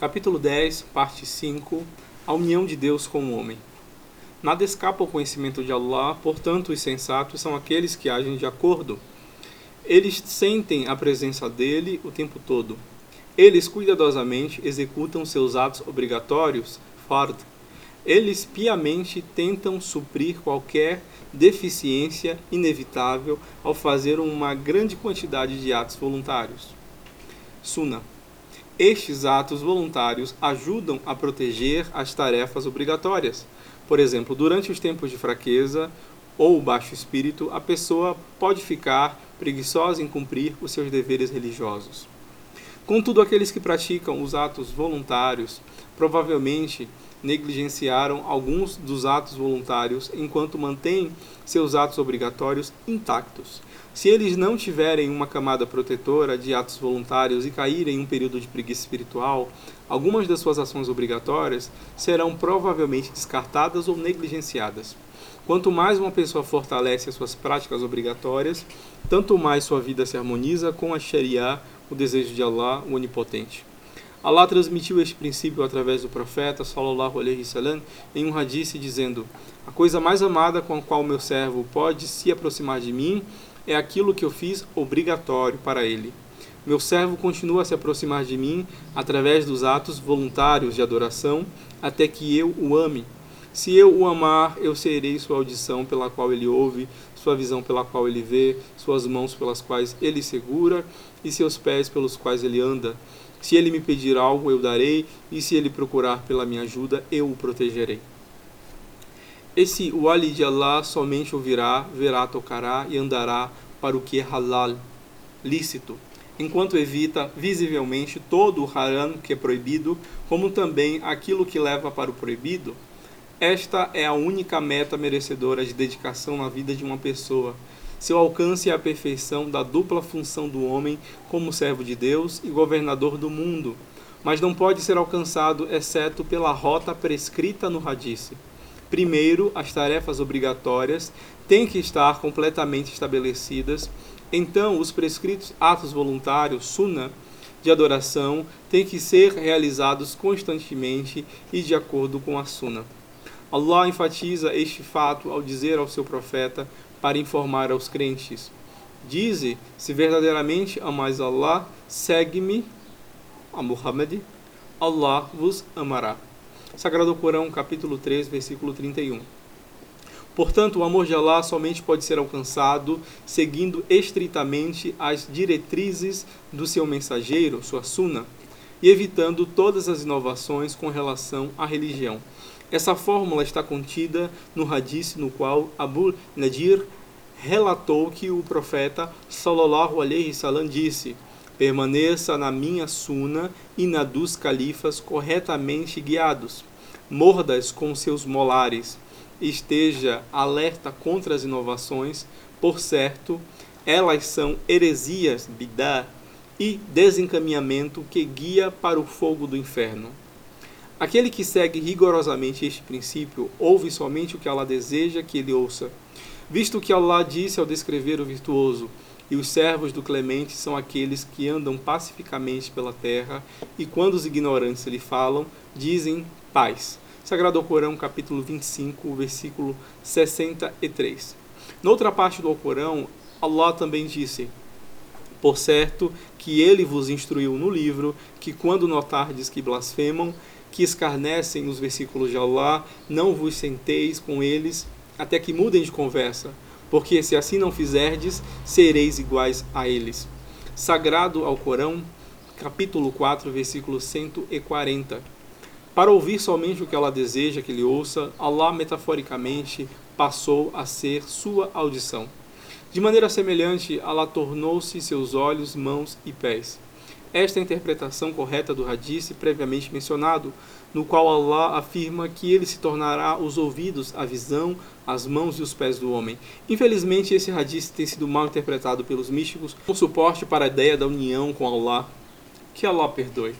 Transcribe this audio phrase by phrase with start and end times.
[0.00, 1.84] Capítulo 10, parte 5
[2.26, 3.58] A união de Deus com o homem.
[4.42, 8.98] Nada escapa ao conhecimento de Allah, portanto, os sensatos são aqueles que agem de acordo.
[9.84, 12.78] Eles sentem a presença dele o tempo todo.
[13.36, 17.36] Eles cuidadosamente executam seus atos obrigatórios, fard.
[18.06, 26.68] Eles piamente tentam suprir qualquer deficiência inevitável ao fazer uma grande quantidade de atos voluntários.
[27.62, 28.00] Sunnah
[28.80, 33.46] estes atos voluntários ajudam a proteger as tarefas obrigatórias.
[33.86, 35.90] Por exemplo, durante os tempos de fraqueza
[36.38, 42.08] ou baixo espírito, a pessoa pode ficar preguiçosa em cumprir os seus deveres religiosos.
[42.90, 45.60] Contudo, aqueles que praticam os atos voluntários
[45.96, 46.88] provavelmente
[47.22, 51.12] negligenciaram alguns dos atos voluntários enquanto mantêm
[51.44, 53.62] seus atos obrigatórios intactos.
[53.94, 58.40] Se eles não tiverem uma camada protetora de atos voluntários e caírem em um período
[58.40, 59.48] de preguiça espiritual,
[59.88, 64.96] algumas das suas ações obrigatórias serão provavelmente descartadas ou negligenciadas.
[65.46, 68.66] Quanto mais uma pessoa fortalece as suas práticas obrigatórias,
[69.08, 71.60] tanto mais sua vida se harmoniza com a Sharia,
[71.90, 73.64] o desejo de Allah, o Onipotente.
[74.22, 77.80] Allah transmitiu este princípio através do profeta sallallahu alaihi wasallam
[78.14, 79.26] em um hadith dizendo:
[79.66, 83.22] A coisa mais amada com a qual meu servo pode se aproximar de mim
[83.66, 86.12] é aquilo que eu fiz obrigatório para ele.
[86.66, 91.46] Meu servo continua a se aproximar de mim através dos atos voluntários de adoração,
[91.80, 93.06] até que eu o ame.
[93.52, 96.86] Se eu o amar, eu serei sua audição pela qual ele ouve,
[97.22, 100.84] sua visão pela qual ele vê, suas mãos pelas quais ele segura
[101.22, 102.96] e seus pés pelos quais ele anda.
[103.40, 107.30] Se ele me pedir algo, eu darei, e se ele procurar pela minha ajuda, eu
[107.30, 107.98] o protegerei.
[109.56, 114.76] Esse wali de Allah somente ouvirá, verá, tocará e andará para o que é halal,
[115.42, 115.98] lícito,
[116.38, 119.98] enquanto evita visivelmente todo o haram que é proibido,
[120.28, 122.76] como também aquilo que leva para o proibido.
[123.40, 127.56] Esta é a única meta merecedora de dedicação na vida de uma pessoa.
[127.98, 130.98] Seu alcance é a perfeição da dupla função do homem
[131.30, 133.74] como servo de Deus e governador do mundo,
[134.22, 138.32] mas não pode ser alcançado exceto pela rota prescrita no Hadith.
[138.90, 141.10] Primeiro, as tarefas obrigatórias
[141.48, 143.88] têm que estar completamente estabelecidas.
[144.30, 147.08] Então, os prescritos atos voluntários, sunnah,
[147.62, 152.84] de adoração, têm que ser realizados constantemente e de acordo com a sunnah.
[153.52, 156.68] Allah enfatiza este fato ao dizer ao seu profeta
[157.00, 158.50] para informar aos crentes:
[159.08, 162.64] Dize, se verdadeiramente amais Allah, segue-me,
[163.52, 164.20] a Muhammad,
[164.80, 166.16] Allah vos amará.
[166.76, 169.20] Sagrado Corão, capítulo 3, versículo 31.
[170.36, 176.86] Portanto, o amor de Allah somente pode ser alcançado seguindo estritamente as diretrizes do seu
[176.86, 178.24] mensageiro, sua suna,
[178.80, 182.20] e evitando todas as inovações com relação à religião.
[182.72, 186.86] Essa fórmula está contida no hadith no qual Abu Nadir
[187.42, 191.16] relatou que o profeta sallallahu alaihi wasallam disse:
[191.58, 196.64] Permaneça na minha suna e na dos califas corretamente guiados.
[197.10, 198.96] Mordas com seus molares.
[199.40, 202.24] Esteja alerta contra as inovações,
[202.60, 203.40] por certo,
[203.84, 206.06] elas são heresias, bidá,
[206.58, 210.10] e desencaminhamento que guia para o fogo do inferno.
[211.00, 215.90] Aquele que segue rigorosamente este princípio ouve somente o que Allah deseja que ele ouça,
[216.50, 218.90] visto que Allah disse ao descrever o virtuoso:
[219.30, 223.42] e os servos do Clemente são aqueles que andam pacificamente pela terra
[223.78, 226.98] e quando os ignorantes lhe falam, dizem paz.
[227.24, 231.34] Sagrado Corão, capítulo 25, versículo 63.
[231.82, 233.08] Noutra parte do Alcorão,
[233.40, 234.50] Allah também disse:
[235.40, 240.34] Por certo que ele vos instruiu no livro que quando notardes que blasfemam,
[240.70, 244.86] que escarnecem nos versículos de Allah, não vos senteis com eles
[245.18, 246.50] até que mudem de conversa
[246.90, 250.26] porque se assim não fizerdes, sereis iguais a eles.
[250.74, 252.02] Sagrado ao Corão,
[252.56, 255.22] capítulo 4, versículo 140.
[255.94, 261.22] Para ouvir somente o que ela deseja que ele ouça, Allah metaforicamente passou a ser
[261.22, 262.28] sua audição.
[262.92, 266.76] De maneira semelhante, Allah tornou-se seus olhos, mãos e pés.
[267.32, 270.52] Esta é a interpretação correta do hadith previamente mencionado,
[270.92, 274.74] no qual Allah afirma que ele se tornará os ouvidos, a visão,
[275.06, 276.36] as mãos e os pés do homem.
[276.68, 281.06] Infelizmente, esse hadith tem sido mal interpretado pelos místicos, com suporte para a ideia da
[281.06, 282.08] união com Allah.
[282.74, 283.54] Que Allah perdoe.